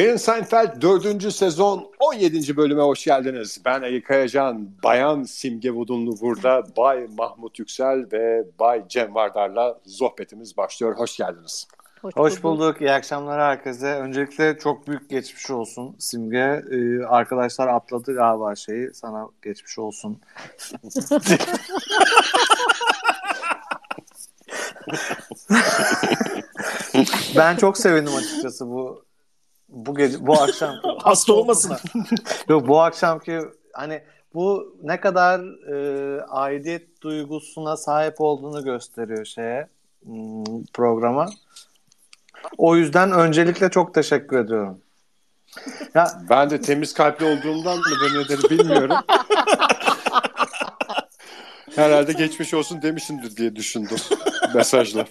[0.00, 1.32] Derin Seinfeld 4.
[1.32, 2.56] sezon 17.
[2.56, 3.60] bölüme hoş geldiniz.
[3.64, 10.56] Ben Ali Kayacan, Bayan Simge Vudunlu burada, Bay Mahmut Yüksel ve Bay Cem Vardar'la sohbetimiz
[10.56, 10.98] başlıyor.
[10.98, 11.68] Hoş geldiniz.
[12.02, 12.80] Hoş, Hoş bulduk.
[12.80, 13.86] İyi akşamlar herkese.
[13.86, 16.62] Öncelikle çok büyük geçmiş olsun Simge.
[16.70, 18.94] Ee, arkadaşlar atladı galiba şeyi.
[18.94, 20.20] Sana geçmiş olsun.
[27.36, 29.09] ben çok sevindim açıkçası bu
[29.70, 31.76] bu gece bu akşam hasta olmasın.
[32.48, 33.40] Yok bu akşamki
[33.72, 34.02] hani
[34.34, 35.40] bu ne kadar
[35.72, 39.68] e, aidiyet duygusuna sahip olduğunu gösteriyor şeye
[40.04, 41.26] hmm, programa.
[42.58, 44.80] O yüzden öncelikle çok teşekkür ediyorum.
[45.94, 47.84] Ya ben de temiz kalpli olduğumdan mı
[48.14, 48.96] nedir bilmiyorum.
[51.76, 53.98] Herhalde geçmiş olsun demişimdir diye düşündüm
[54.54, 55.06] mesajla.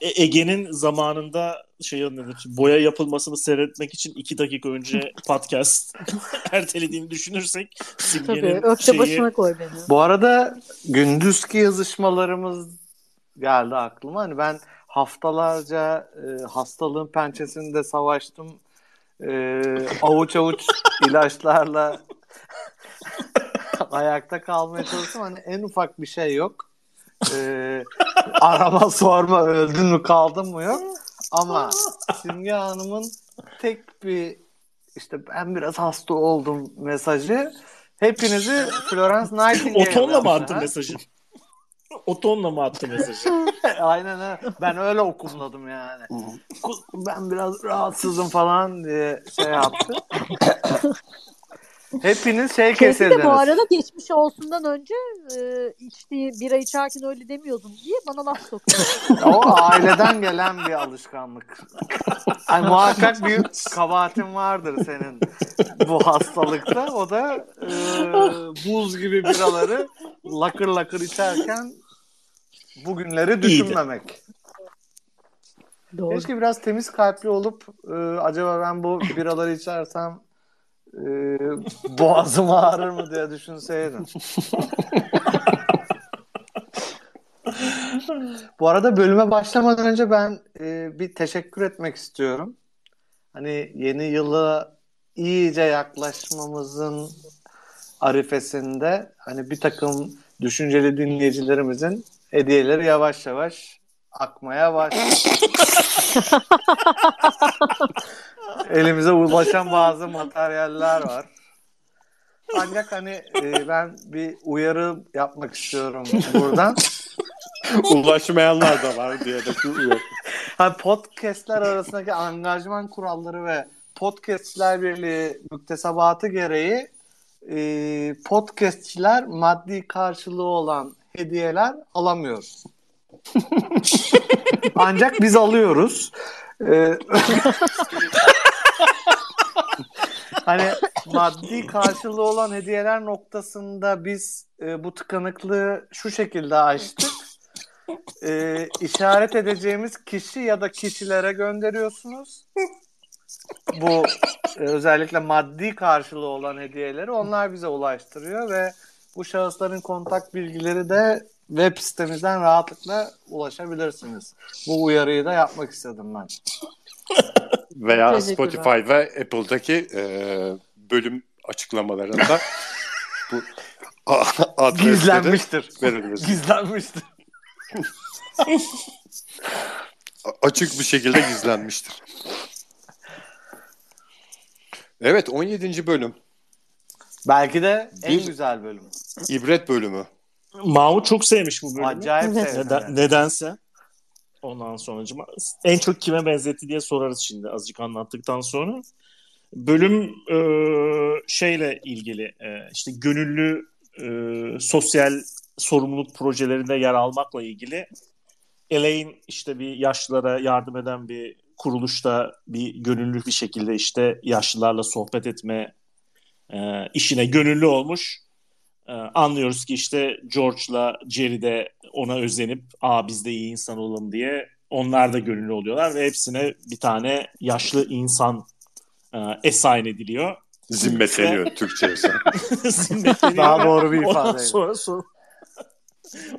[0.00, 5.96] E, Ege'nin zamanında şey nedir, boya yapılmasını seyretmek için iki dakika önce podcast
[6.52, 7.78] ertelediğini düşünürsek
[8.26, 8.98] Tabii öfte şeyi...
[8.98, 9.68] başına koy beni.
[9.88, 12.68] Bu arada gündüzki yazışmalarımız
[13.38, 14.20] geldi aklıma.
[14.20, 18.58] Hani ben haftalarca e, hastalığın pençesinde savaştım.
[19.20, 19.62] E,
[20.02, 20.64] avuç avuç
[21.08, 22.00] ilaçlarla
[23.90, 25.22] ayakta kalmaya çalıştım.
[25.22, 26.71] Hani en ufak bir şey yok
[27.34, 27.84] e,
[28.40, 30.82] arama sorma öldün mü kaldın mı yok.
[31.32, 31.70] Ama
[32.22, 33.04] Simge Hanım'ın
[33.60, 34.36] tek bir
[34.96, 37.52] işte ben biraz hasta oldum mesajı
[37.98, 40.94] hepinizi Florence Nightingale O tonla mı attı mesajı?
[42.06, 43.28] O tonla mı attı mesajı?
[43.80, 44.54] Aynen öyle.
[44.60, 46.04] Ben öyle okumladım yani.
[46.94, 49.94] ben biraz rahatsızım falan diye şey yaptı.
[52.02, 53.18] Hepiniz şey kesildiniz.
[53.18, 54.94] de bu arada geçmiş olsundan önce
[55.36, 58.86] e, içtiği bira içerken öyle demiyordum diye bana laf sokuyor.
[59.24, 61.62] o aileden gelen bir alışkanlık.
[62.50, 63.42] Yani muhakkak bir
[63.74, 65.20] kabahatin vardır senin
[65.88, 66.86] bu hastalıkta.
[66.94, 67.70] O da e,
[68.68, 69.88] buz gibi biraları
[70.24, 71.72] lakır lakır içerken
[72.86, 74.22] bugünleri düşünmemek.
[75.98, 76.14] Doğru.
[76.14, 80.20] Keşke biraz temiz kalpli olup e, acaba ben bu biraları içersem
[80.94, 81.38] e,
[81.98, 84.04] boğazım ağrır mı diye düşünseydim.
[88.60, 92.56] Bu arada bölüme başlamadan önce ben e, bir teşekkür etmek istiyorum.
[93.32, 94.76] Hani yeni yıla
[95.16, 97.10] iyice yaklaşmamızın
[98.00, 103.80] arifesinde hani bir takım düşünceli dinleyicilerimizin hediyeleri yavaş yavaş
[104.12, 105.46] akmaya başladı.
[108.70, 111.26] Elimize ulaşan bazı materyaller var.
[112.58, 116.76] Ancak hani e, ben bir uyarı yapmak istiyorum buradan.
[117.90, 119.50] Ulaşmayanlar da var diye de
[120.58, 126.88] hani podcastler arasındaki angajman kuralları ve podcastler birliği müktesebatı gereği
[127.50, 132.44] e, podcastçiler maddi karşılığı olan hediyeler alamıyor.
[134.74, 136.12] Ancak biz alıyoruz.
[136.66, 136.98] Ee,
[140.44, 140.68] hani
[141.06, 147.10] maddi karşılığı olan hediyeler noktasında biz e, bu tıkanıklığı şu şekilde açtık.
[148.22, 152.46] E, işaret edeceğimiz kişi ya da kişilere gönderiyorsunuz.
[153.80, 154.04] Bu
[154.58, 158.72] e, özellikle maddi karşılığı olan hediyeleri onlar bize ulaştırıyor ve
[159.16, 164.34] bu şahısların kontak bilgileri de web sitemizden rahatlıkla ulaşabilirsiniz.
[164.66, 166.26] Bu uyarıyı da yapmak istedim ben.
[167.76, 170.02] Veya Spotify ve Apple'daki e,
[170.76, 172.38] bölüm açıklamalarında
[173.32, 173.42] bu
[174.76, 175.70] gizlenmiştir.
[175.82, 176.26] Verilmesi.
[176.26, 177.02] Gizlenmiştir.
[180.42, 182.02] Açık bir şekilde gizlenmiştir.
[185.00, 185.86] Evet 17.
[185.86, 186.14] bölüm.
[187.28, 188.90] Belki de en bir güzel bölüm.
[189.28, 190.06] İbret bölümü.
[190.64, 191.86] Mahmut çok sevmiş bu bölümü.
[191.86, 192.60] Acayip sevdim.
[192.66, 192.96] Neden.
[192.96, 193.56] Nedense.
[194.42, 195.04] Ondan sonra
[195.64, 198.82] en çok kime benzetti diye sorarız şimdi azıcık anlattıktan sonra.
[199.52, 200.38] Bölüm e,
[201.26, 203.66] şeyle ilgili e, işte gönüllü
[204.00, 204.06] e,
[204.60, 205.12] sosyal
[205.58, 207.86] sorumluluk projelerinde yer almakla ilgili
[208.70, 215.26] Elaine işte bir yaşlılara yardım eden bir kuruluşta bir gönüllü bir şekilde işte yaşlılarla sohbet
[215.26, 215.74] etme
[216.52, 216.58] e,
[216.94, 218.21] işine gönüllü olmuş.
[218.88, 224.12] E, anlıyoruz ki işte George'la Jerry de ona özenip aa biz de iyi insan olalım
[224.12, 228.46] diye onlar da gönüllü oluyorlar ve hepsine bir tane yaşlı insan
[229.14, 230.36] e, assign ediliyor.
[230.70, 231.96] Zimmetleniyor Türkçe
[232.64, 233.36] Zimmetleniyor.
[233.36, 234.28] Daha doğru bir ifade.
[234.28, 235.04] Ondan sonra, sor-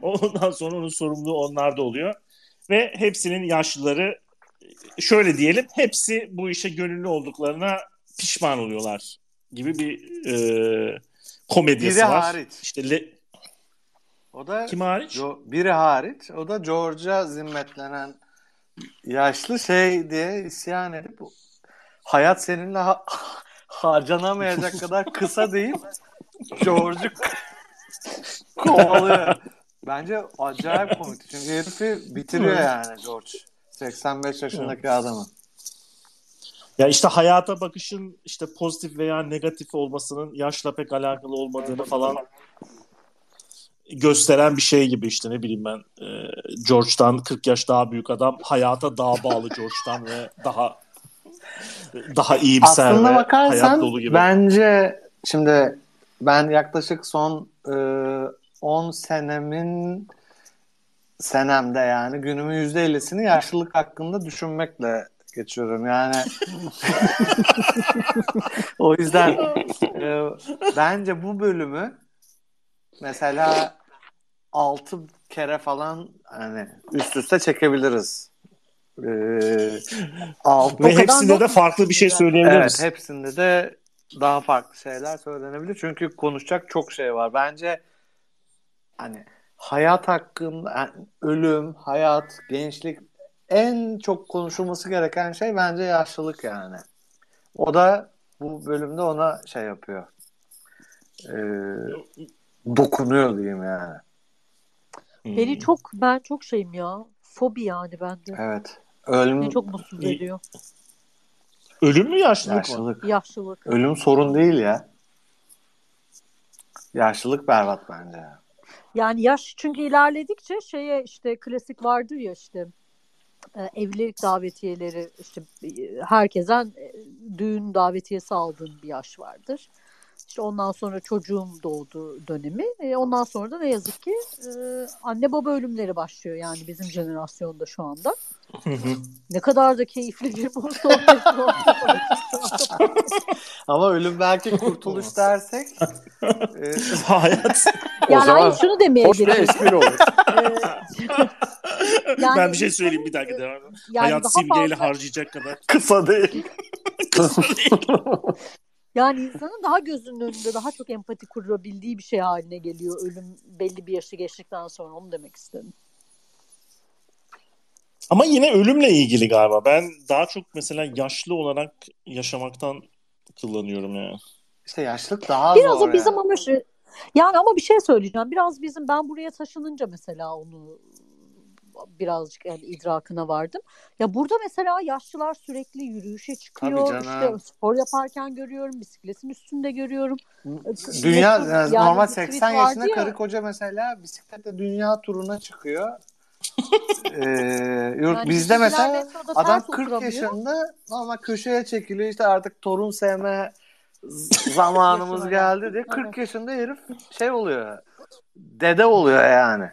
[0.01, 2.13] ondan sonra onun sorumluluğu onlarda oluyor.
[2.69, 4.19] Ve hepsinin yaşlıları
[5.00, 7.78] şöyle diyelim hepsi bu işe gönüllü olduklarına
[8.19, 9.18] pişman oluyorlar
[9.51, 11.00] gibi bir e,
[11.50, 12.22] komedyası Biri var.
[12.22, 12.54] hariç.
[12.62, 13.04] İşte le,
[14.34, 15.16] O da kim hariç?
[15.18, 16.31] Jo- biri hariç.
[16.31, 18.16] O da George'a zimmetlenen
[19.04, 21.19] yaşlı şey diye isyan edip
[22.04, 23.06] hayat seninle ha-
[23.68, 25.75] harcanamayacak kadar kısa deyip
[26.63, 27.10] George'u
[28.57, 29.36] kovalıyor.
[29.88, 31.22] Bence acayip komik.
[31.30, 33.30] Çünkü herifi bitiriyor yani George.
[33.72, 35.25] 85 yaşındaki adamı.
[36.78, 42.16] Ya işte hayata bakışın işte pozitif veya negatif olmasının yaşla pek alakalı olmadığını falan
[43.92, 46.08] gösteren bir şey gibi işte ne bileyim ben e,
[46.68, 50.75] George'dan 40 yaş daha büyük adam hayata daha bağlı George'dan ve daha
[52.16, 54.14] daha iyimser Aslında ve bakarsan hayat dolu gibi.
[54.14, 55.80] bence şimdi
[56.22, 57.75] ben yaklaşık son e,
[58.62, 60.08] 10 senemin
[61.20, 65.86] senemde yani günümün %50'sini yaşlılık hakkında düşünmekle geçiyorum.
[65.86, 66.16] Yani
[68.80, 69.30] o yüzden
[69.84, 70.30] e,
[70.78, 71.98] bence bu bölümü
[73.02, 73.78] mesela
[74.52, 75.00] 6
[75.30, 78.34] kere falan hani üst üste çekebiliriz.
[79.08, 79.80] Ee,
[80.44, 82.80] altı- Ve hepsinde de farklı bir şey söyleyebiliriz.
[82.82, 83.78] Evet hepsinde de
[84.22, 85.78] daha farklı şeyler söylenebilir.
[85.82, 87.34] Çünkü konuşacak çok şey var.
[87.34, 87.82] Bence
[88.98, 89.26] hani
[89.58, 90.92] hayat hakkında yani
[91.22, 93.00] ölüm, hayat, gençlik
[93.54, 96.78] en çok konuşulması gereken şey bence yaşlılık yani.
[97.56, 100.08] O da bu bölümde ona şey yapıyor.
[101.30, 101.36] Ee,
[102.76, 103.96] dokunuyor diyeyim yani.
[105.26, 107.06] Beni çok ben çok şeyim ya.
[107.22, 108.36] Fobi yani bende.
[108.38, 108.82] Evet.
[109.08, 110.40] Ölüm, Beni çok mutsuz ediyor.
[111.82, 112.58] Ölüm mü yaşlılık mı?
[112.58, 113.04] yaşlılık.
[113.04, 113.68] Yaşlılık.
[113.68, 114.90] Ölüm sorun değil ya.
[116.94, 118.24] Yaşlılık berbat bence.
[118.96, 122.68] Yani yaş çünkü ilerledikçe şeye işte klasik vardır ya işte e,
[123.76, 126.94] evlilik davetiyeleri işte e, herkesten e,
[127.38, 129.70] düğün davetiyesi aldığın bir yaş vardır.
[130.28, 132.66] İşte ondan sonra çocuğum doğdu dönemi.
[132.80, 134.14] E, ondan sonra da ne yazık ki
[134.48, 134.52] e,
[135.04, 138.16] anne baba ölümleri başlıyor yani bizim jenerasyonda şu anda.
[138.63, 138.95] Hı hı.
[139.30, 141.24] Ne kadar da keyifli bir bu sohbet.
[143.68, 145.68] Ama ölüm belki kurtuluş dersek
[146.24, 146.75] e,
[147.06, 147.66] Hayat.
[148.10, 149.98] yani zaman hayır şunu Hoş bir espri olur.
[152.18, 153.78] Yani ben bir şey söyleyeyim bir dakika devam edin.
[153.92, 155.60] Yani Hayat simgeyle fazla- harcayacak kadar.
[155.68, 156.46] kısa değil.
[158.96, 163.88] Yani insanın daha gözünün önünde daha çok empati kurabildiği bir şey haline geliyor ölüm belli
[163.88, 165.74] bir yaşı geçtikten sonra onu demek istedim.
[168.10, 169.66] Ama yine ölümle ilgili galiba.
[169.66, 171.74] Ben daha çok mesela yaşlı olarak
[172.06, 172.82] yaşamaktan
[173.42, 174.18] kullanıyorum yani.
[174.66, 176.22] İşte yaşlılık daha Biraz zor da bizim yani.
[176.22, 176.64] ama şu-
[177.16, 178.32] yani ama bir şey söyleyeceğim.
[178.32, 180.80] Biraz bizim ben buraya taşınınca mesela onu
[182.00, 183.62] birazcık yani idrakına vardım.
[184.00, 187.04] Ya burada mesela yaşlılar sürekli yürüyüşe çıkıyor.
[187.04, 190.18] İşte spor yaparken görüyorum, bisikletin üstünde görüyorum.
[191.04, 192.96] Dünya yani normal bir tweet 80 vardı yaşında ya.
[192.96, 196.00] karı koca mesela bisikletle dünya turuna çıkıyor.
[197.14, 200.02] Ee, yurt, Yani bizde mesela adam ters 40 oturamıyor.
[200.02, 203.54] yaşında ama köşeye çekiliyor işte artık torun sevme
[204.54, 205.88] zamanımız geldi diye geldi.
[205.89, 206.80] 40 yaşında herif
[207.12, 207.77] şey oluyor.
[208.36, 209.70] Dede oluyor yani.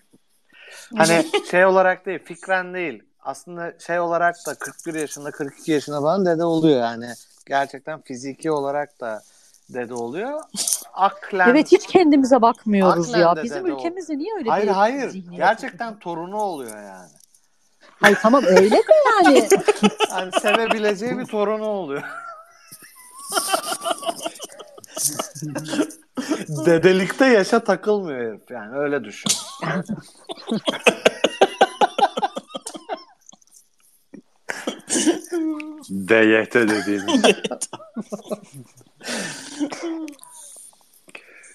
[0.97, 3.03] Hani şey olarak değil, fikren değil.
[3.21, 7.09] Aslında şey olarak da 41 yaşında, 42 yaşında falan dede oluyor yani.
[7.47, 9.23] Gerçekten fiziki olarak da
[9.75, 10.41] dede oluyor.
[10.95, 13.37] Aklen Evet hiç kendimize bakmıyoruz Aklen ya.
[13.37, 15.09] de Bizim ülkemizde niye öyle Hayır bir hayır.
[15.11, 15.37] zihniyet?
[15.37, 17.11] Gerçekten torunu oluyor yani.
[18.01, 18.83] Hayır tamam öyle de
[19.25, 19.49] yani.
[20.11, 22.03] Yani sevebileceği bir torunu oluyor.
[26.67, 29.31] Dedelikte yaşa takılmıyor herif yani öyle düşün.
[35.91, 37.23] DYT dediğimiz.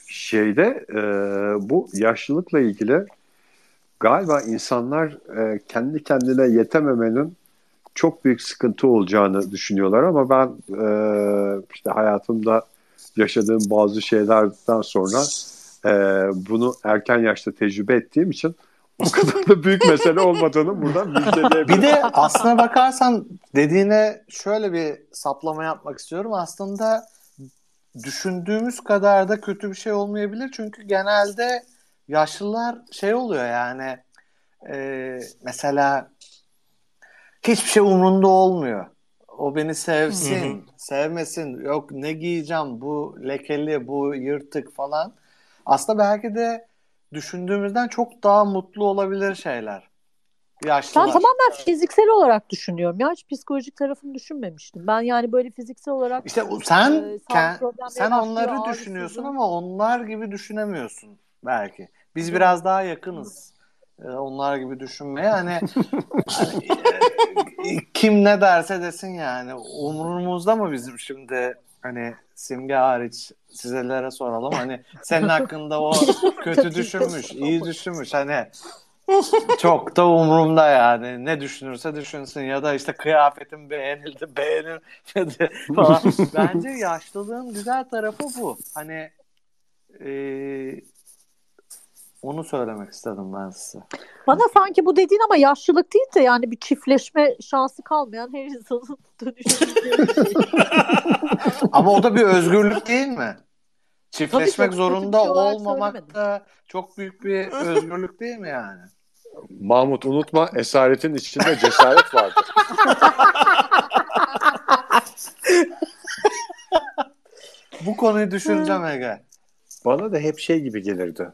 [0.08, 1.00] Şeyde e,
[1.70, 3.06] bu yaşlılıkla ilgili
[4.00, 7.36] galiba insanlar e, kendi kendine yetememenin
[7.96, 10.88] çok büyük sıkıntı olacağını düşünüyorlar ama ben e,
[11.74, 12.62] işte hayatımda
[13.18, 15.20] yaşadığım bazı şeylerden sonra
[15.86, 15.92] e,
[16.50, 18.56] bunu erken yaşta tecrübe ettiğim için
[19.00, 21.68] o kadar da büyük mesele olmadığını buradan müjdeleyebilirim.
[21.68, 26.34] Bir de aslına bakarsan dediğine şöyle bir saplama yapmak istiyorum.
[26.34, 27.06] Aslında
[28.04, 30.52] düşündüğümüz kadar da kötü bir şey olmayabilir.
[30.54, 31.64] Çünkü genelde
[32.08, 33.98] yaşlılar şey oluyor yani
[34.70, 36.12] e, mesela
[37.44, 38.86] hiçbir şey umrunda olmuyor.
[39.38, 45.14] O beni sevsin, sevmesin, yok ne giyeceğim, bu lekeli, bu yırtık falan.
[45.66, 46.68] Aslında belki de
[47.14, 49.90] düşündüğümüzden çok daha mutlu olabilir şeyler.
[50.66, 51.08] Yaşlılar.
[51.08, 53.00] Ben tamamen fiziksel olarak düşünüyorum.
[53.00, 54.88] Ya hiç psikolojik tarafını düşünmemiştim.
[54.88, 57.20] Ben yani böyle fiziksel olarak İşte sen problemleri
[57.90, 61.88] sen başlıyor, onları düşünüyorsun ama onlar gibi düşünemiyorsun belki.
[62.16, 63.54] Biz biraz daha yakınız.
[64.04, 65.60] Ee, onlar gibi düşünmeye hani,
[66.28, 66.66] hani,
[67.66, 74.54] e, kim ne derse desin yani umurumuzda mı bizim şimdi hani simge hariç sizelere soralım
[74.54, 75.94] hani senin hakkında o
[76.44, 78.46] kötü düşünmüş iyi düşünmüş hani
[79.60, 86.02] çok da umurumda yani ne düşünürse düşünsün ya da işte kıyafetim beğenildi beğenilmedi falan.
[86.36, 88.58] Bence yaşlılığın güzel tarafı bu.
[88.74, 89.12] Hani
[90.00, 90.82] eee,
[92.26, 93.84] onu söylemek istedim ben size.
[94.28, 98.98] bana sanki bu dediğin ama yaşlılık değil de yani bir çiftleşme şansı kalmayan her insanın
[99.36, 99.68] bir şey.
[101.72, 103.38] Ama o da bir özgürlük değil mi?
[104.12, 106.16] Çiftleşmek Tabii zorunda şey olmamak söylemedim.
[106.16, 108.82] da çok büyük bir özgürlük değil mi yani?
[109.62, 112.46] Mahmut unutma esaretin içinde cesaret vardır.
[117.86, 119.24] Bu konuyu düşüneceğim Ege.
[119.86, 121.32] Bana da hep şey gibi gelirdi.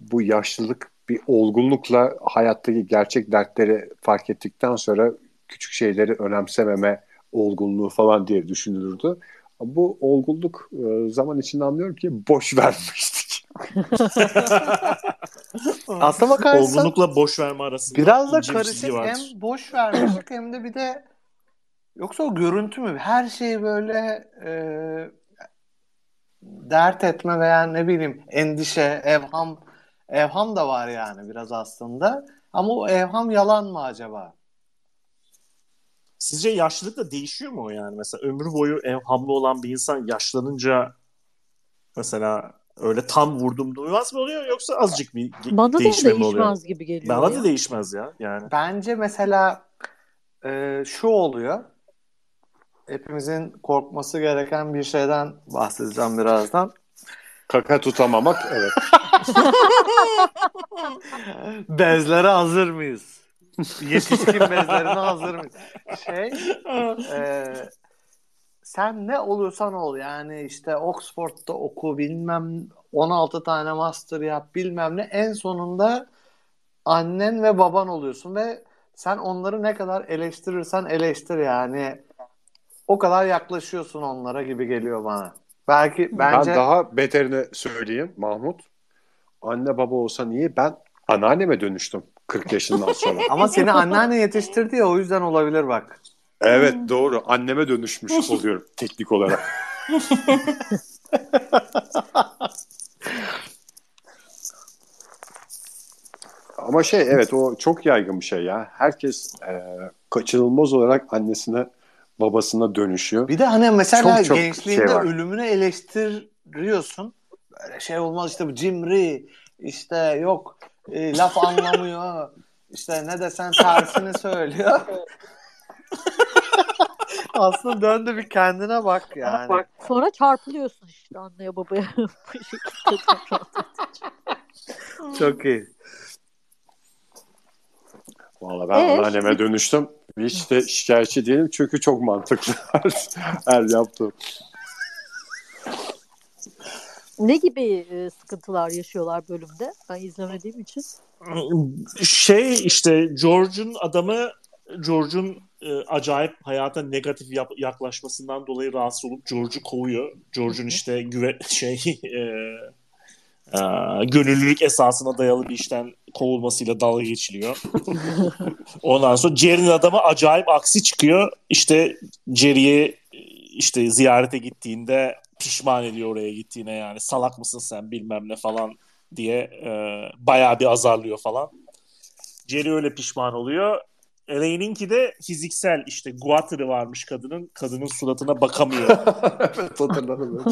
[0.00, 5.12] Bu yaşlılık bir olgunlukla hayattaki gerçek dertleri fark ettikten sonra
[5.48, 9.18] küçük şeyleri önemsememe olgunluğu falan diye düşünülürdü.
[9.60, 13.46] Bu olgunluk e, zaman içinde anlıyorum ki boş vermiştik.
[15.88, 19.08] Aslına bakarsan Olgunlukla boş verme arasında biraz da karışık vardır.
[19.08, 21.04] hem boş vermişlik hem de bir de
[21.96, 22.98] yoksa o görüntü mü?
[22.98, 24.50] Her şeyi böyle e,
[26.42, 29.58] dert etme veya ne bileyim endişe, evham
[30.08, 32.26] evham da var yani biraz aslında.
[32.52, 34.34] Ama o evham yalan mı acaba?
[36.18, 37.96] Sizce yaşlılıkla değişiyor mu o yani?
[37.96, 40.94] Mesela ömür boyu evhamlı olan bir insan yaşlanınca
[41.96, 46.24] mesela öyle tam vurdum duymaz mı oluyor yoksa azıcık bir ge- Bana da değişme mi
[46.24, 46.44] oluyor?
[46.44, 47.16] değişmez gibi geliyor.
[47.16, 47.40] Bana ya.
[47.40, 48.48] da değişmez ya yani.
[48.52, 49.62] Bence mesela
[50.44, 51.64] e, şu oluyor.
[52.86, 56.72] Hepimizin korkması gereken bir şeyden bahsedeceğim birazdan.
[57.48, 58.72] Kaka tutamamak evet.
[61.68, 63.20] Bezlere hazır mıyız?
[63.80, 65.54] Yetişkin bezlerine hazır mıyız?
[66.06, 66.32] Şey,
[67.12, 67.54] e,
[68.62, 75.02] sen ne olursan ol yani işte Oxford'da oku bilmem 16 tane master yap bilmem ne
[75.02, 76.06] en sonunda
[76.84, 78.64] annen ve baban oluyorsun ve
[78.94, 82.02] sen onları ne kadar eleştirirsen eleştir yani
[82.88, 85.34] o kadar yaklaşıyorsun onlara gibi geliyor bana.
[85.68, 88.60] Belki bence Ben daha beterini söyleyeyim Mahmut.
[89.42, 90.56] Anne baba olsa niye?
[90.56, 90.76] Ben
[91.08, 93.20] anneanneme dönüştüm 40 yaşından sonra.
[93.30, 96.00] ama seni anneanne yetiştirdi ya o yüzden olabilir bak.
[96.40, 97.22] Evet doğru.
[97.26, 99.40] Anneme dönüşmüş oluyorum teknik olarak.
[106.58, 108.68] Ama şey evet o çok yaygın bir şey ya.
[108.72, 109.62] Herkes e,
[110.10, 111.66] kaçınılmaz olarak annesine
[112.20, 113.28] babasına dönüşüyor.
[113.28, 115.04] Bir de hani mesela Çok çok gençliğinde şey var.
[115.04, 117.14] ölümünü eleştiriyorsun.
[117.62, 120.58] Böyle şey olmaz işte bu cimri işte yok
[120.92, 122.30] e, laf anlamıyor.
[122.70, 124.80] işte ne desen tersini söylüyor.
[127.34, 129.64] Aslında dön de bir kendine bak yani.
[129.88, 131.84] Sonra çarpılıyorsun işte anneye babaya.
[135.18, 135.66] Çok iyi.
[138.40, 139.88] Valla ben Ee, anneanneme şimdi- dönüştüm.
[140.24, 142.92] Hiç de şikayetçi değilim çünkü çok mantıklı her,
[143.46, 144.12] her yaptığım.
[147.18, 149.72] ne gibi e, sıkıntılar yaşıyorlar bölümde?
[149.90, 150.82] Ben izlemediğim için.
[152.02, 154.30] Şey işte George'un adamı
[154.86, 160.16] George'un e, acayip hayata negatif yap- yaklaşmasından dolayı rahatsız olup George'u kovuyor.
[160.32, 162.22] George'un işte güve şey e,
[163.54, 163.60] e,
[164.04, 167.62] gönüllülük esasına dayalı bir işten kovulmasıyla dalga geçiliyor.
[168.82, 171.32] Ondan sonra Jerry'nin adamı acayip aksi çıkıyor.
[171.48, 171.96] İşte
[172.34, 173.18] Jerry'yi e,
[173.52, 178.78] işte ziyarete gittiğinde pişman ediyor oraya gittiğine yani salak mısın sen bilmem ne falan
[179.16, 179.70] diye e,
[180.18, 181.50] bayağı bir azarlıyor falan.
[182.48, 183.80] Jerry öyle pişman oluyor.
[184.28, 187.50] Elaine'inki de fiziksel işte guatırı varmış kadının.
[187.54, 188.90] Kadının suratına bakamıyor.
[189.40, 190.44] evet hatırladım.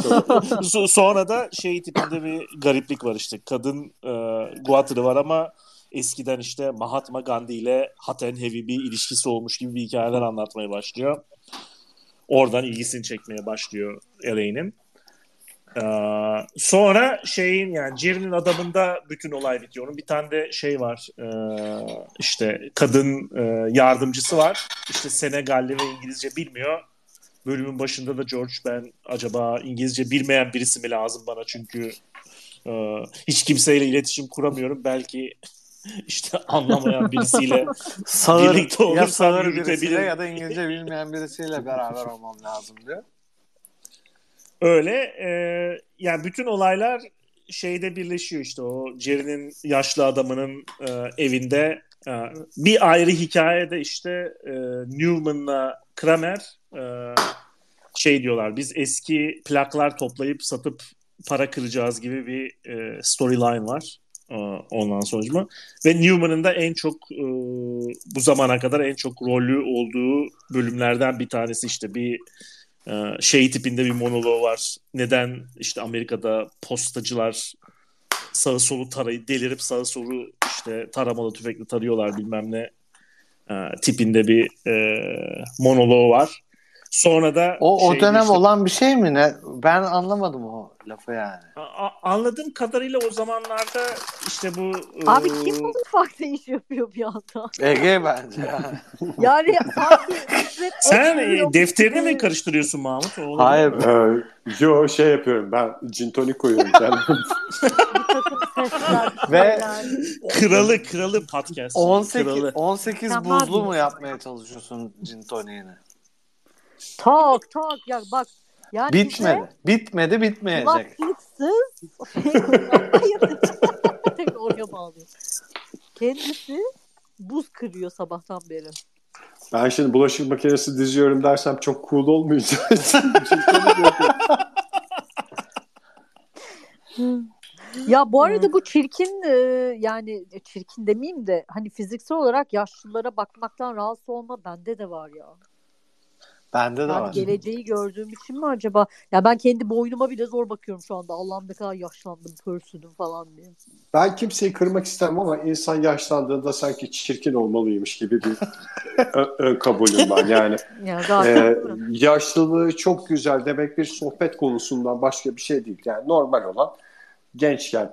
[0.88, 3.40] Sonra da şey tipinde bir gariplik var işte.
[3.44, 4.12] Kadın e,
[4.66, 5.52] guatırı var ama
[5.92, 10.70] eskiden işte Mahatma Gandhi ile hot and heavy bir ilişkisi olmuş gibi bir hikayeler anlatmaya
[10.70, 11.24] başlıyor.
[12.28, 14.74] Oradan ilgisini çekmeye başlıyor Elaine'in.
[15.76, 19.86] Ee, sonra şeyin yani Jerry'nin adamında bütün olay bitiyor.
[19.86, 21.08] Onun bir tane de şey var.
[21.18, 21.26] e,
[22.18, 24.68] işte kadın e, yardımcısı var.
[24.90, 26.80] İşte Senegalli ve İngilizce bilmiyor.
[27.46, 31.92] Bölümün başında da George ben acaba İngilizce bilmeyen birisi mi lazım bana çünkü
[32.66, 32.72] e,
[33.28, 34.84] hiç kimseyle iletişim kuramıyorum.
[34.84, 35.30] Belki
[36.06, 37.66] işte anlamayan birisiyle
[38.06, 39.80] Sağır, birlikte ya olursam sağır yürütebilirim.
[39.80, 43.02] birisiyle ya da İngilizce bilmeyen birisiyle beraber olmam lazım diyor.
[44.60, 44.92] Öyle.
[45.20, 45.28] E,
[45.98, 47.02] yani bütün olaylar
[47.50, 50.90] şeyde birleşiyor işte o Jerry'nin yaşlı adamının e,
[51.24, 52.12] evinde e,
[52.56, 54.52] bir ayrı hikayede işte e,
[54.86, 56.38] Newman'la Kramer
[56.76, 56.82] e,
[57.96, 60.82] şey diyorlar biz eski plaklar toplayıp satıp
[61.28, 63.98] para kıracağız gibi bir e, storyline var
[64.30, 64.34] e,
[64.70, 65.46] ondan sonucuma
[65.86, 67.24] ve Newman'ın da en çok e,
[68.14, 72.18] bu zamana kadar en çok rolü olduğu bölümlerden bir tanesi işte bir
[73.20, 74.76] şey tipinde bir monolog var.
[74.94, 77.52] Neden işte Amerika'da postacılar
[78.32, 82.70] sağı solu tarayı delirip sağı solu işte taramalı tüfekle tarıyorlar bilmem ne
[83.50, 84.74] e, tipinde bir e,
[85.58, 86.42] monolog var.
[86.90, 89.34] Sonra da O, o şey dönem işte- olan bir şey mi ne?
[89.62, 91.42] Ben anlamadım o lafı yani.
[91.56, 93.80] A- a- anladığım kadarıyla o zamanlarda
[94.26, 94.72] işte bu
[95.06, 97.50] Abi e, kim mutfakta iş yapıyor bir anda?
[97.60, 98.78] Ege bence yani.
[99.18, 100.14] Yani sanki
[100.80, 103.18] sen e, defterini mi karıştırıyorsun Mahmut?
[103.18, 103.72] O olabilir Hayır.
[104.16, 104.24] Ee,
[104.60, 106.98] yo şey yapıyorum ben gin tonic koyuyorum kendim.
[109.30, 109.60] Ve-.
[110.32, 111.76] Kralı kralı podcast.
[111.76, 112.52] 18, Kralı.
[112.54, 115.72] 18 Sen buzlu mu yapmaya çalışıyorsun gin toniğini?
[116.98, 118.26] Tak tak ya bak.
[118.72, 119.48] Yani Bitmedi.
[119.66, 120.96] Bitmedi bize bitmeyecek.
[120.96, 121.50] kulaklıksız
[122.14, 123.20] Hayır.
[124.16, 125.06] Tek oraya bağlıyor.
[125.94, 126.62] Kendisi
[127.18, 128.70] buz kırıyor sabahtan beri.
[129.52, 132.70] Ben şimdi bulaşık makinesi diziyorum dersem çok cool olmayacak.
[136.90, 137.28] Yapıyorum.
[137.88, 139.30] Ya bu arada bu çirkin e,
[139.78, 145.26] yani çirkin demeyeyim de hani fiziksel olarak yaşlılara bakmaktan rahatsız olma bende de var ya.
[146.54, 147.12] Bende de Yani var.
[147.14, 148.86] geleceği gördüğüm için mi acaba?
[149.12, 151.12] Ya ben kendi boynuma bile zor bakıyorum şu anda.
[151.14, 153.46] Allah'ım ne kadar yaşlandım, pörsüdüm falan diye.
[153.94, 158.36] Ben kimseyi kırmak istemem ama insan yaşlandığında sanki çirkin olmalıymış gibi bir
[159.14, 160.26] ö- ö- kabulüm ben.
[160.26, 161.56] Yani Ya zaten e,
[161.90, 165.78] yaşlılığı çok güzel demek bir sohbet konusundan başka bir şey değil.
[165.84, 166.70] Yani normal olan
[167.36, 167.90] gençken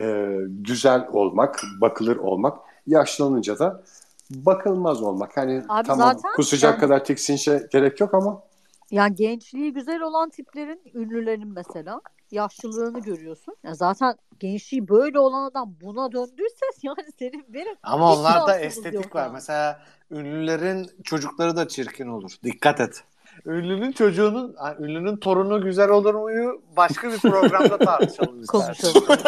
[0.00, 3.82] e, güzel olmak, bakılır olmak, yaşlanınca da
[4.30, 5.36] bakılmaz olmak.
[5.36, 8.42] Hani Abi tamam zaten kusacak yani- kadar tiksinçe gerek yok ama
[8.90, 13.56] Yani gençliği güzel olan tiplerin, ünlülerin mesela yaşlılığını görüyorsun.
[13.64, 19.22] Ya zaten gençliği böyle olan adam buna döndüyse yani senin benim Ama onlarda estetik var.
[19.26, 19.30] ya.
[19.32, 22.30] Mesela ünlülerin çocukları da çirkin olur.
[22.44, 23.04] Dikkat et.
[23.46, 29.02] Ünlünün çocuğunun, ünlünün torunu güzel olur muyu başka bir programda tartışalım istersen.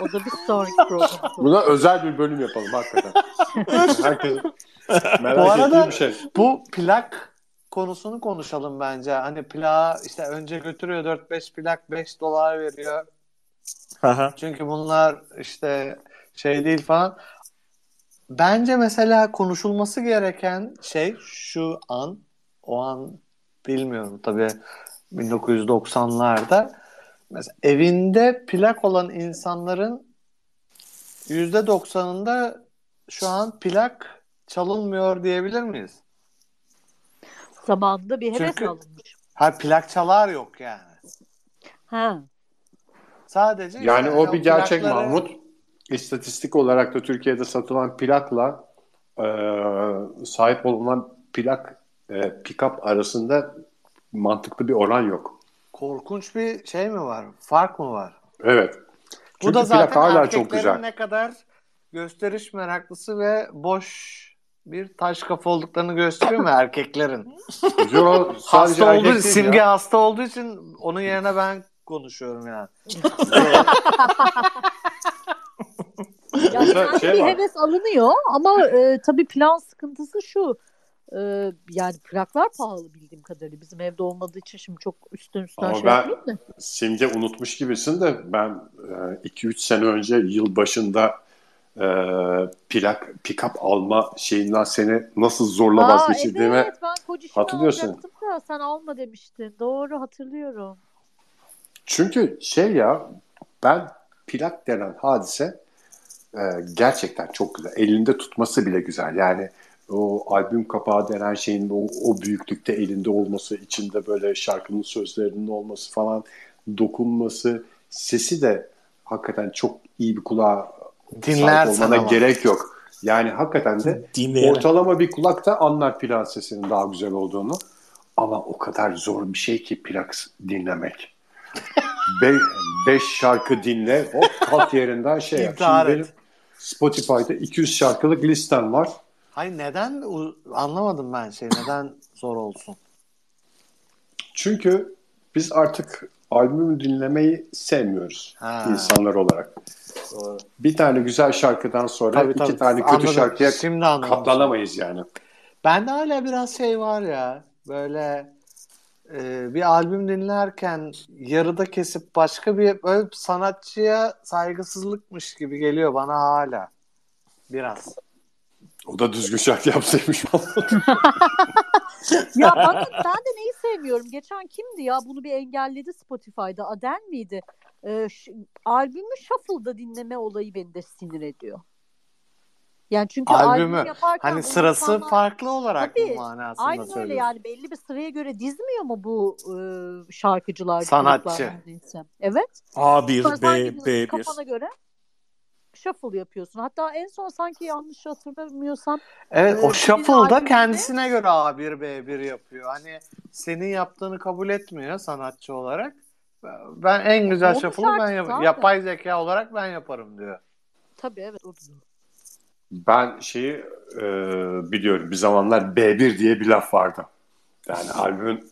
[0.00, 1.32] o da bir sonraki program.
[1.38, 3.22] buna özel bir bölüm yapalım hakikaten.
[4.02, 4.38] Herkes
[5.20, 6.14] merak Bu arada- bir şey.
[6.36, 7.34] Bu plak
[7.70, 9.12] konusunu konuşalım bence.
[9.12, 13.06] Hani plağı işte önce götürüyor 4-5 plak 5 dolar veriyor.
[14.02, 14.32] Aha.
[14.36, 15.98] Çünkü bunlar işte
[16.34, 17.16] şey değil falan.
[18.30, 22.18] Bence mesela konuşulması gereken şey şu an,
[22.62, 23.18] o an
[23.66, 24.48] bilmiyorum tabii
[25.12, 26.72] 1990'larda
[27.30, 30.06] mesela evinde plak olan insanların
[31.28, 32.64] %90'ında
[33.10, 35.98] şu an plak çalınmıyor diyebilir miyiz?
[37.66, 39.16] Zamanında bir heves Çünkü- alınmış.
[39.34, 40.80] Ha plak çalar yok yani.
[41.86, 42.22] Ha.
[43.26, 45.30] Sadece Yani işte o bir gerçek plakları- Mahmut.
[45.90, 48.64] İstatistik olarak da Türkiye'de satılan plakla
[49.18, 49.24] e,
[50.24, 53.54] sahip olunan plak e, pick-up arasında
[54.12, 55.39] mantıklı bir oran yok.
[55.80, 57.24] Korkunç bir şey mi var?
[57.40, 58.12] Fark mı var?
[58.44, 58.74] Evet.
[58.74, 60.78] Bu Çünkü da zaten hala erkeklerin çok güzel.
[60.78, 61.32] ne kadar
[61.92, 64.20] gösteriş meraklısı ve boş
[64.66, 67.34] bir taş kafa olduklarını gösteriyor mu erkeklerin?
[67.92, 69.70] Yo, hasta erkek olduğu değil simge ya.
[69.70, 72.68] hasta olduğu için onun yerine ben konuşuyorum yani.
[76.52, 77.28] Yani Burada sanki şey bir var.
[77.28, 80.58] heves alınıyor ama e, tabii plan sıkıntısı şu.
[81.12, 83.60] E, yani plaklar pahalı bildiğim kadarıyla.
[83.60, 86.38] Bizim evde olmadığı için şimdi çok üstten üstten Ama şey ben- da.
[86.58, 88.60] Simge unutmuş gibisin de ben
[89.24, 91.14] 2-3 sene önce yıl başında
[91.76, 91.86] e,
[92.68, 96.94] plak pick-up alma şeyinden seni nasıl zorla Aa, vazgeçirdiğimi evet ben
[97.34, 98.02] hatırlıyorsun.
[98.32, 99.54] da sen alma demiştin.
[99.58, 100.78] Doğru hatırlıyorum.
[101.86, 103.10] Çünkü şey ya
[103.62, 103.88] ben
[104.26, 105.60] plak denen hadise
[106.34, 106.40] e,
[106.74, 107.72] gerçekten çok güzel.
[107.76, 109.16] Elinde tutması bile güzel.
[109.16, 109.50] Yani
[109.90, 115.92] o albüm kapağı denen şeyin o, o büyüklükte elinde olması, içinde böyle şarkının sözlerinin olması
[115.92, 116.24] falan,
[116.78, 118.68] dokunması, sesi de
[119.04, 120.72] hakikaten çok iyi bir kulağa
[121.12, 122.08] sahip Dinlersin olmana ama.
[122.08, 122.80] gerek yok.
[123.02, 124.50] Yani hakikaten de Dinleyelim.
[124.50, 127.58] Ortalama bir kulak da anlar plak sesinin daha güzel olduğunu.
[128.16, 130.14] Ama o kadar zor bir şey ki plak
[130.48, 131.14] dinlemek.
[132.22, 132.32] Be
[132.86, 135.54] beş şarkı dinle, hop kalk yerinden şey yap.
[135.58, 136.06] Şimdi benim,
[136.58, 138.88] Spotify'da 200 şarkılık listem var.
[139.30, 140.04] Hayır neden
[140.52, 141.48] anlamadım ben şey.
[141.62, 142.76] Neden zor olsun?
[144.34, 144.94] Çünkü
[145.34, 148.66] biz artık albümü dinlemeyi sevmiyoruz Ha.
[148.70, 149.50] insanlar olarak.
[150.12, 150.38] Doğru.
[150.58, 152.56] Bir tane güzel şarkıdan sonra Tabii, iki tabii.
[152.56, 153.12] tane kötü Anladım.
[153.12, 154.08] şarkıya Şimdi anladım.
[154.14, 155.00] katlanamayız yani.
[155.64, 157.44] Bende hala biraz şey var ya.
[157.68, 158.32] Böyle
[159.14, 166.68] e, bir albüm dinlerken yarıda kesip başka bir böyle sanatçıya saygısızlıkmış gibi geliyor bana hala.
[167.50, 167.94] Biraz.
[168.86, 170.24] O da düzgün şarkı yapsaymış.
[172.36, 174.06] Ya bana ben de neyi sevmiyorum.
[174.10, 174.98] Geçen kimdi ya?
[175.06, 176.68] Bunu bir engelledi Spotify'da.
[176.68, 177.40] Adele miydi?
[177.84, 178.32] Ee, ş-
[178.64, 181.60] albümü shuffle'da dinleme olayı beni de sinir ediyor.
[182.90, 183.76] Yani çünkü Albümü.
[183.76, 186.06] albüm yaparken Hani sırası insanlar- farklı olarak Tabii.
[186.10, 187.24] mı manasında Aynen öyle söylüyorsun?
[187.24, 189.54] yani belli bir sıraya göre dizmiyor mu bu e,
[190.12, 190.82] şarkıcılar?
[190.82, 191.22] Sanatçı.
[191.64, 192.06] gruplar?
[192.20, 192.60] Evet.
[192.74, 194.06] A1, Sonra sen B, gidiyorsun, B1.
[194.06, 194.68] kafana göre
[195.82, 196.60] shuffle yapıyorsun.
[196.60, 202.20] Hatta en son sanki yanlış hatırlamıyorsam Evet Ee, o shuffle'da albümde- kendisine göre A1 B1
[202.24, 202.64] yapıyor.
[202.66, 202.98] Hani
[203.32, 205.94] senin yaptığını kabul etmiyor sanatçı olarak.
[206.76, 210.38] Ben en güzel Onun shuffle'ı ben yap- yapay zeka olarak ben yaparım diyor.
[210.96, 211.56] tabii evet o da.
[212.72, 213.52] ben şeyi
[213.96, 214.02] e,
[214.72, 217.06] biliyorum bir zamanlar B1 diye bir laf vardı.
[217.68, 218.50] Yani albümün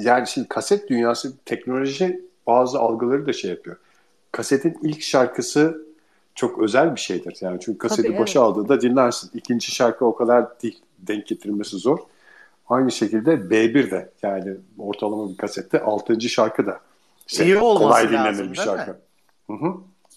[0.00, 3.76] yani şimdi kaset dünyası teknoloji bazı algıları da şey yapıyor.
[4.32, 5.86] Kasetin ilk şarkısı
[6.34, 7.36] çok özel bir şeydir.
[7.40, 8.48] Yani çünkü kaseti Tabii, başa evet.
[8.48, 9.30] aldığında dinlersin.
[9.34, 10.82] İkinci şarkı o kadar değil.
[10.98, 11.98] Denk getirilmesi zor.
[12.68, 16.20] Aynı şekilde B1 de yani ortalama bir kasette 6.
[16.20, 16.80] şarkı da
[17.26, 18.56] işte İyi olması kolay lazım, dinlenir bir mi?
[18.56, 18.98] şarkı.
[19.46, 19.74] Hı hı.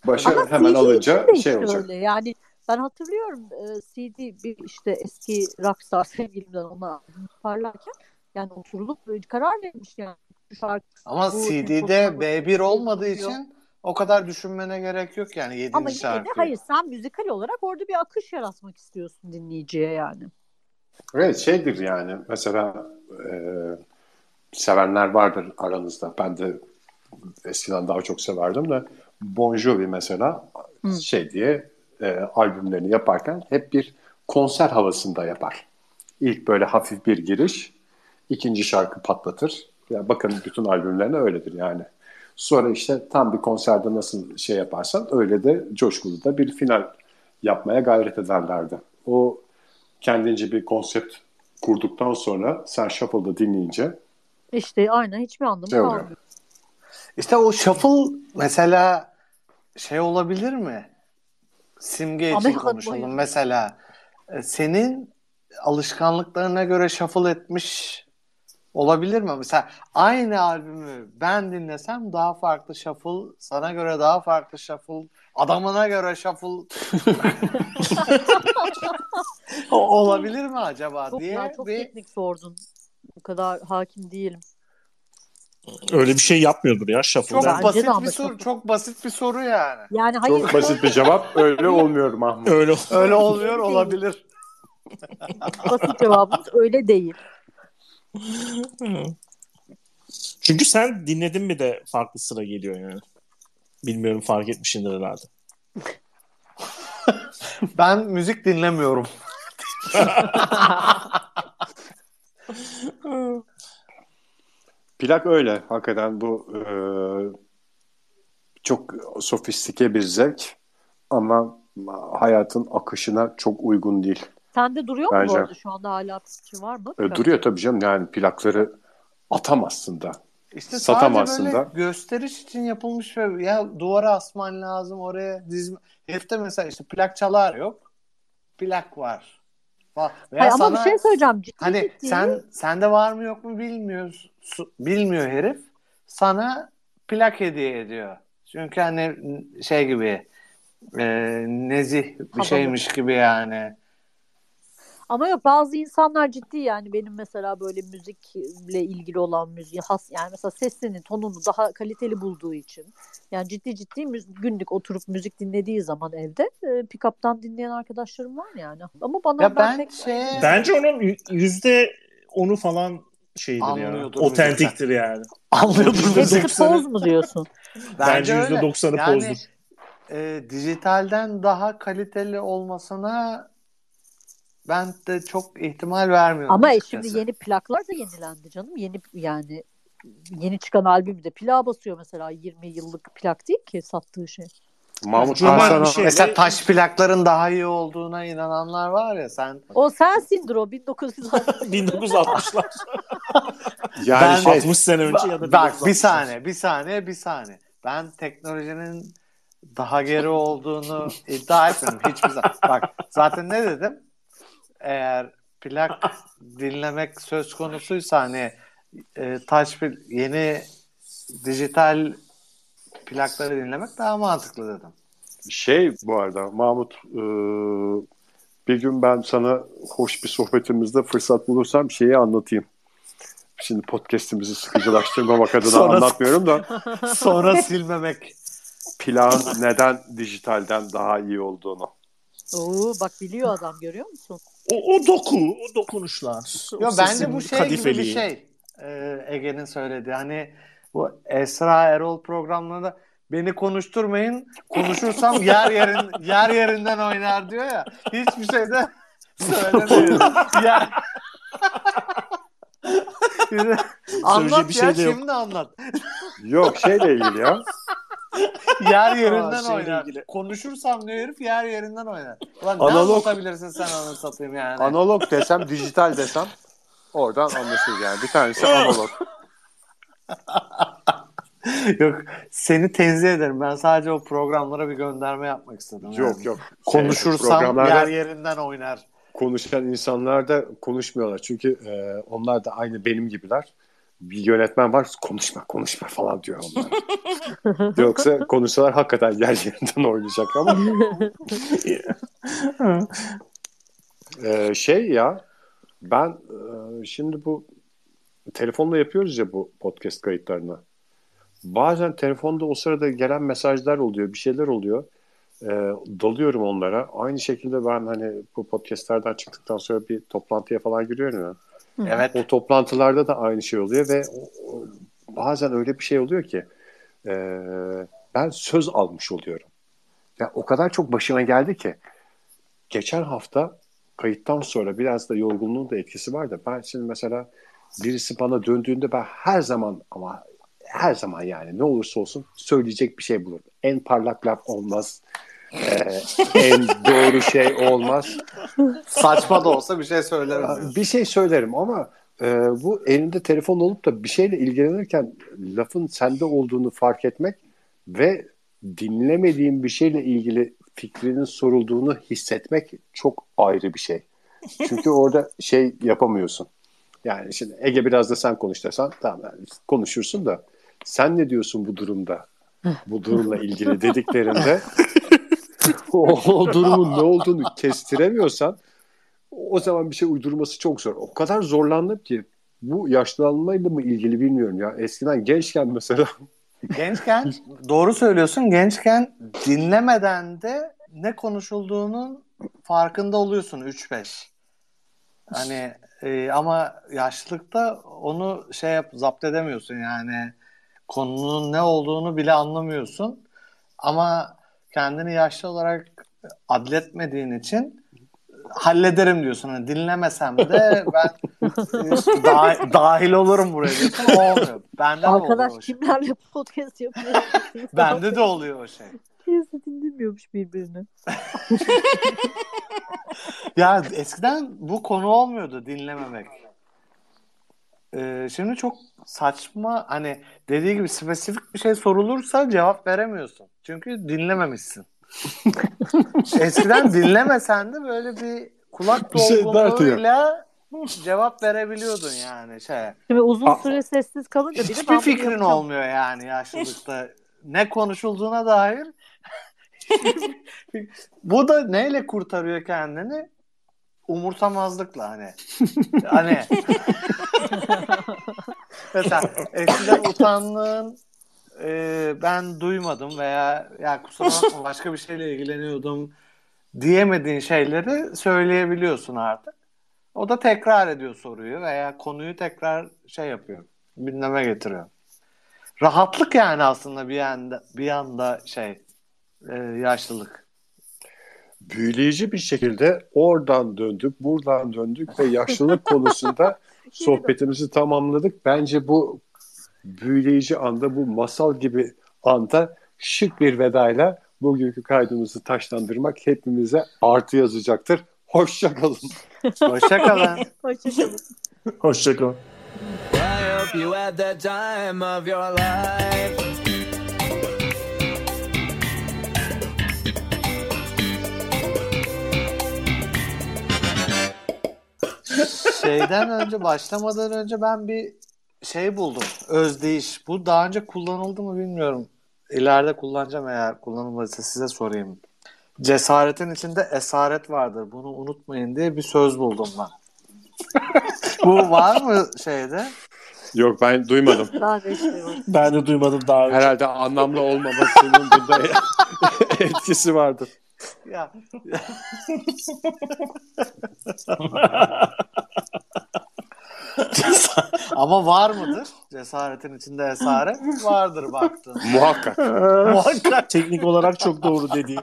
[0.08, 1.82] Başa Ama hemen CD alınca şey işte olacak.
[1.82, 1.95] öyle.
[1.95, 2.36] Yani
[2.69, 7.01] ben hatırlıyorum e, CD bir işte eski rockstar sevgilimden ona
[7.43, 7.93] parlarken
[8.36, 10.15] yani oturulup karar vermiş yani.
[10.60, 13.53] Şarkı Ama Bu CD'de temposuna B1 bakıyor, olmadığı için
[13.88, 15.78] o kadar düşünmene gerek yok yani 7.
[15.78, 20.23] ama yine de hayır sen müzikal olarak orada bir akış yaratmak istiyorsun dinleyiciye yani.
[21.15, 23.34] Evet şeydir yani mesela e,
[24.54, 26.13] sevenler vardır aranızda.
[26.19, 26.58] Ben de
[27.45, 28.84] eskiden daha çok severdim de
[29.21, 30.50] Bon Jovi mesela
[30.86, 31.02] Hı.
[31.02, 31.69] şey diye
[32.02, 33.95] e, albümlerini yaparken hep bir
[34.28, 35.67] konser havasında yapar.
[36.21, 37.73] İlk böyle hafif bir giriş,
[38.30, 39.69] ikinci şarkı patlatır.
[39.89, 41.84] Ya bakın bütün albümlerine öyledir yani.
[42.38, 46.88] Sonra işte tam bir konserde nasıl şey yaparsan öyle de coşkulu da bir final
[47.43, 48.78] yapmaya gayret ederlerdi.
[49.06, 49.41] O
[50.02, 51.15] kendince bir konsept
[51.62, 54.00] kurduktan sonra sen Shuffle'da dinleyince
[54.52, 55.89] İşte aynen hiçbir anlamı oluyor?
[56.00, 56.17] kalmıyor.
[57.17, 59.13] İşte o shuffle mesela
[59.78, 60.89] şey olabilir mi?
[61.80, 63.02] Simge için Amerikan konuşalım.
[63.02, 63.08] boyu.
[63.13, 63.78] Mesela
[64.30, 65.10] e, senin
[65.63, 68.06] alışkanlıklarına göre shuffle etmiş
[68.82, 69.32] olabilir mi?
[69.38, 76.16] Mesela aynı albümü ben dinlesem daha farklı shuffle, sana göre daha farklı shuffle, adamına göre
[76.16, 76.48] shuffle
[79.72, 82.56] O- olabilir mi acaba Çok, diye ya, çok bir teknik sordun.
[83.16, 84.40] Bu kadar hakim değilim.
[85.92, 87.42] Öyle bir şey yapmıyordur ya Shuffle.
[87.42, 89.82] çok basit bir soru, çok basit bir soru yani.
[89.92, 90.40] Yani hayır.
[90.42, 92.50] çok basit bir cevap öyle olmuyor Mahmut.
[92.50, 94.26] Öyle Öyle olmuyor olabilir.
[95.72, 97.13] basit cevabımız öyle değil.
[100.41, 103.00] Çünkü sen dinledin mi de farklı sıra geliyor yani.
[103.86, 105.22] Bilmiyorum fark etmişsindir herhalde.
[107.78, 109.08] Ben müzik dinlemiyorum.
[115.00, 115.63] Plak öyle.
[115.70, 116.62] Hakikaten bu e,
[118.63, 120.56] çok sofistike bir zevk
[121.10, 121.58] ama
[122.20, 124.26] hayatın akışına çok uygun değil.
[124.58, 125.34] Sende duruyor mu Bence.
[125.34, 126.93] bu arada şu anda hala fikri var mı?
[127.00, 128.72] E, duruyor tabii canım yani plakları
[129.30, 130.12] atamazsın da.
[130.52, 131.72] İşte Satamazsın sadece böyle da.
[131.74, 135.78] gösteriş için yapılmış ve ya duvara asman lazım oraya dizme.
[136.08, 137.91] Herifte mesela işte plak çalar yok.
[138.58, 139.41] Plak var.
[139.98, 141.41] Va- Veya Hayır, ama sana bir şey söyleyeceğim.
[141.41, 142.08] Ciddi hani ciddi.
[142.08, 144.32] sen sende var mı yok mu bilmiyoruz.
[144.80, 145.60] Bilmiyor herif.
[146.08, 146.70] Sana
[147.08, 148.17] plak hediye ediyor.
[148.46, 149.15] Çünkü hani
[149.63, 150.28] şey gibi
[150.98, 151.06] e,
[151.48, 152.46] nezih bir Havalı.
[152.46, 153.76] şeymiş gibi yani.
[155.10, 160.28] Ama yok bazı insanlar ciddi yani benim mesela böyle müzikle ilgili olan müziği has yani
[160.32, 162.86] mesela sesini tonunu daha kaliteli bulduğu için
[163.32, 164.06] yani ciddi ciddi
[164.41, 168.82] günlük oturup müzik dinlediği zaman evde e, pick-up'tan dinleyen arkadaşlarım var yani.
[169.02, 171.93] Ama bana Ya ben pek- şey Bence onun yüzde
[172.34, 173.00] onu falan
[173.36, 173.67] şeydir ya.
[173.67, 175.24] Anlıyordur Otentiktir yani.
[175.52, 177.48] anlıyordum Hepsi poz mu diyorsun?
[178.00, 179.38] Bence yüzde doksanı Yani, pozdur.
[180.12, 183.48] e, dijitalden daha kaliteli olmasına
[184.67, 186.53] ben de çok ihtimal vermiyorum.
[186.53, 187.03] Ama e, açıkçası.
[187.08, 188.77] şimdi yeni plaklar da yenilendi canım.
[188.77, 189.63] Yeni yani
[190.30, 194.45] yeni çıkan albümde plağa basıyor mesela 20 yıllık plak değil ki sattığı şey.
[195.06, 200.56] Mahmut bir şey- Mesela taş plakların daha iyi olduğuna inananlar var ya sen O sensindir
[200.56, 201.25] o 1960.
[201.62, 202.65] 1960'lar.
[204.06, 205.93] yani Ben- şey 60 sene önce ya da Bak bir 1960'lar.
[205.93, 207.60] saniye, bir saniye, bir saniye.
[207.86, 209.13] Ben teknolojinin
[209.77, 212.51] daha geri olduğunu iddia etmiyorum hiçbir zaman.
[212.69, 213.99] Bak zaten ne dedim?
[214.80, 215.92] Eğer plak
[216.60, 218.52] dinlemek söz konusuysa hani
[219.16, 220.62] e, taş pil- yeni
[221.46, 222.13] dijital
[223.06, 224.90] plakları dinlemek daha mantıklı dedim.
[225.50, 227.22] Şey bu arada Mahmut e,
[228.68, 229.60] bir gün ben sana
[229.90, 232.66] hoş bir sohbetimizde fırsat bulursam şeyi anlatayım.
[233.62, 236.82] Şimdi podcast'imizi sıkıcılaştırmamak adına Sonra- anlatmıyorum da
[237.16, 238.34] Sonra silmemek.
[239.00, 241.90] plan neden dijitalden daha iyi olduğunu.
[242.56, 244.40] Oo bak biliyor adam görüyor musun?
[244.71, 246.67] O, o doku, o dokunuşlar.
[246.73, 248.13] o Yo, bence sesin bu şey gibi bir kadifeliği.
[248.13, 248.45] şey.
[248.82, 250.15] Ee, Ege'nin söylediği.
[250.15, 250.53] Hani
[250.93, 252.97] bu Esra Erol programlarında
[253.32, 254.47] beni konuşturmayın.
[254.69, 257.86] Konuşursam yer yerin yer yerinden oynar diyor ya.
[258.13, 258.88] Hiçbir şey de
[259.39, 260.19] söylemiyor.
[260.63, 260.89] yer...
[264.23, 265.15] anlat bir şey ya de yok.
[265.17, 265.71] şimdi anlat.
[266.43, 267.62] Yok şeyle ilgili ya.
[268.91, 270.02] Yer yerinden şeyle oynar.
[270.04, 270.23] ilgili.
[270.28, 272.38] Konuşursam diyor herif yer yerinden oynar.
[272.63, 274.84] Ulan ne Analog- anlatabilirsin sen onu satayım yani.
[274.84, 276.45] Analog desem dijital desem
[277.13, 278.17] oradan anlaşılır yani.
[278.23, 279.10] Bir tanesi analog.
[282.00, 282.15] Yok
[282.52, 283.62] seni tenzih ederim.
[283.62, 286.12] Ben sadece o programlara bir gönderme yapmak istedim.
[286.12, 286.47] Yok yani.
[286.47, 286.60] yok.
[286.86, 289.00] Konuşursam Programlarda- yer yerinden oynar.
[289.34, 291.38] konuşan insanlar da konuşmuyorlar.
[291.38, 293.63] Çünkü e, onlar da aynı benim gibiler.
[294.21, 296.91] Bir yönetmen var konuşma konuşma falan diyor onlar.
[297.97, 300.77] Yoksa konuşsalar hakikaten yer yerinden oynayacak ama
[304.43, 305.45] e, şey ya
[306.01, 307.65] ben e, şimdi bu
[308.53, 310.77] telefonla yapıyoruz ya bu podcast kayıtlarını.
[311.63, 315.03] Bazen telefonda o sırada gelen mesajlar oluyor, bir şeyler oluyor.
[315.62, 315.67] E,
[316.21, 317.10] dalıyorum onlara.
[317.13, 321.56] Aynı şekilde ben hani bu podcastlerden çıktıktan sonra bir toplantıya falan giriyorum ya.
[322.06, 322.36] Evet.
[322.36, 324.22] O toplantılarda da aynı şey oluyor ve
[325.28, 326.66] bazen öyle bir şey oluyor ki
[327.28, 327.34] e,
[328.36, 329.68] ben söz almış oluyorum.
[330.40, 331.96] Ya o kadar çok başıma geldi ki
[332.90, 333.78] geçen hafta
[334.18, 337.50] kayıttan sonra biraz da yorgunluğun da etkisi var da ben şimdi mesela
[338.04, 340.44] birisi bana döndüğünde ben her zaman ama
[340.86, 343.64] her zaman yani ne olursa olsun söyleyecek bir şey bulurum.
[343.84, 345.22] En parlak laf olmaz.
[346.56, 348.38] En doğru şey olmaz.
[349.08, 350.95] Saçma da olsa bir şey söylerim.
[350.95, 352.10] Bir şey söylerim ama
[352.41, 352.45] e,
[352.84, 357.56] bu elinde telefon olup da bir şeyle ilgilenirken lafın sende olduğunu fark etmek
[358.08, 358.47] ve
[358.97, 364.21] dinlemediğin bir şeyle ilgili fikrinin sorulduğunu hissetmek çok ayrı bir şey.
[364.88, 366.67] Çünkü orada şey yapamıyorsun.
[367.23, 370.63] Yani şimdi Ege biraz da sen konuş desen tamam yani konuşursun da
[371.06, 372.45] sen ne diyorsun bu durumda?
[373.08, 374.82] Bu durumla ilgili dediklerinde
[376.13, 378.78] o, o durumun ne olduğunu kestiremiyorsan
[379.52, 381.15] o zaman bir şey uydurması çok zor.
[381.15, 382.45] O kadar zorlandım ki
[382.82, 384.95] bu yaşlanmayla mı ilgili bilmiyorum ya.
[384.97, 386.26] Eskiden gençken mesela
[386.95, 387.54] Gençken
[387.89, 388.69] doğru söylüyorsun.
[388.69, 392.43] Gençken dinlemeden de ne konuşulduğunun
[392.84, 394.47] farkında oluyorsun 3-5.
[395.54, 400.54] Hani e, ama yaşlılıkta onu şey yap zapt edemiyorsun yani
[401.08, 403.47] konunun ne olduğunu bile anlamıyorsun.
[403.97, 404.57] Ama
[404.98, 406.08] kendini yaşlı olarak
[406.70, 408.06] adletmediğin için
[408.70, 409.70] hallederim diyorsun.
[409.70, 411.30] Hani dinlemesem de ben
[411.94, 412.10] e,
[412.44, 414.26] dah- dahil olurum buraya diyorsun.
[414.38, 414.82] O olmuyor.
[415.00, 415.96] Bende de Arkadaş oluyor şey.
[415.96, 417.36] kimlerle podcast yapıyor?
[417.94, 419.08] Bende de oluyor o şey.
[419.46, 421.06] Kimse dinlemiyormuş birbirini.
[423.78, 426.48] Ya eskiden bu konu olmuyordu dinlememek.
[428.15, 433.67] Ee, şimdi çok saçma hani dediği gibi spesifik bir şey sorulursa cevap veremiyorsun.
[433.84, 435.06] Çünkü dinlememişsin.
[436.60, 440.67] Eskiden dinlemesen de böyle bir kulak Bir şey dolgunluğuyla
[441.24, 443.06] cevap verebiliyordun yani şey.
[443.28, 443.76] Şimdi uzun Aa.
[443.76, 445.72] süre sessiz kalınca biri ben Hiçbir fikrin yapacağım.
[445.72, 447.28] olmuyor yani yaşlılıkta.
[447.63, 449.08] ne konuşulduğuna dair.
[451.43, 453.50] Bu da neyle kurtarıyor kendini?
[454.28, 455.54] Umursamazlıkla hani.
[456.26, 456.60] hani
[459.13, 459.42] mesela
[459.74, 461.18] eskiden utandığın
[461.84, 466.34] e, ben duymadım veya ya kusura bakma başka bir şeyle ilgileniyordum
[467.02, 469.74] diyemediğin şeyleri söyleyebiliyorsun artık.
[470.36, 473.86] O da tekrar ediyor soruyu veya konuyu tekrar şey yapıyor.
[474.18, 475.06] Gündeme getiriyor.
[476.02, 479.02] Rahatlık yani aslında bir yanda bir yanda şey
[479.70, 480.66] e, yaşlılık.
[481.82, 486.80] Büyüleyici bir şekilde oradan döndük, buradan döndük ve yaşlılık konusunda
[487.12, 488.66] sohbetimizi tamamladık.
[488.66, 489.40] Bence bu
[490.04, 492.13] büyüleyici anda, bu masal gibi
[492.44, 498.24] anda şık bir vedayla bugünkü kaydımızı taşlandırmak hepimize artı yazacaktır.
[498.48, 499.18] Hoşçakalın.
[499.82, 500.58] Hoşçakalın.
[500.82, 501.40] Hoşçakalın.
[502.00, 502.56] Hoşçakalın.
[503.34, 503.38] I
[503.80, 506.87] hope you had the time of your life.
[516.02, 518.34] Şeyden önce başlamadan önce ben bir
[518.84, 519.43] şey buldum.
[519.67, 520.48] Özdeyiş.
[520.48, 522.28] Bu daha önce kullanıldı mı bilmiyorum.
[522.70, 525.39] İleride kullanacağım eğer kullanılmadıysa size sorayım.
[526.02, 528.12] Cesaretin içinde esaret vardır.
[528.12, 530.08] Bunu unutmayın diye bir söz buldum ben.
[531.65, 533.08] Bu var mı şeyde?
[533.74, 534.70] Yok ben duymadım.
[534.82, 535.17] Ben de.
[535.67, 536.76] Ben duymadım daha önce.
[536.76, 538.82] Herhalde anlamlı olmamasının bunda
[539.80, 540.70] etkisi vardır.
[541.32, 541.52] Ya
[548.16, 549.08] ama var mıdır?
[549.32, 552.02] Cesaretin içinde esaret vardır baktın.
[552.14, 552.58] Muhakkak.
[553.14, 553.70] Muhakkak.
[553.70, 555.20] Teknik olarak çok doğru dediği.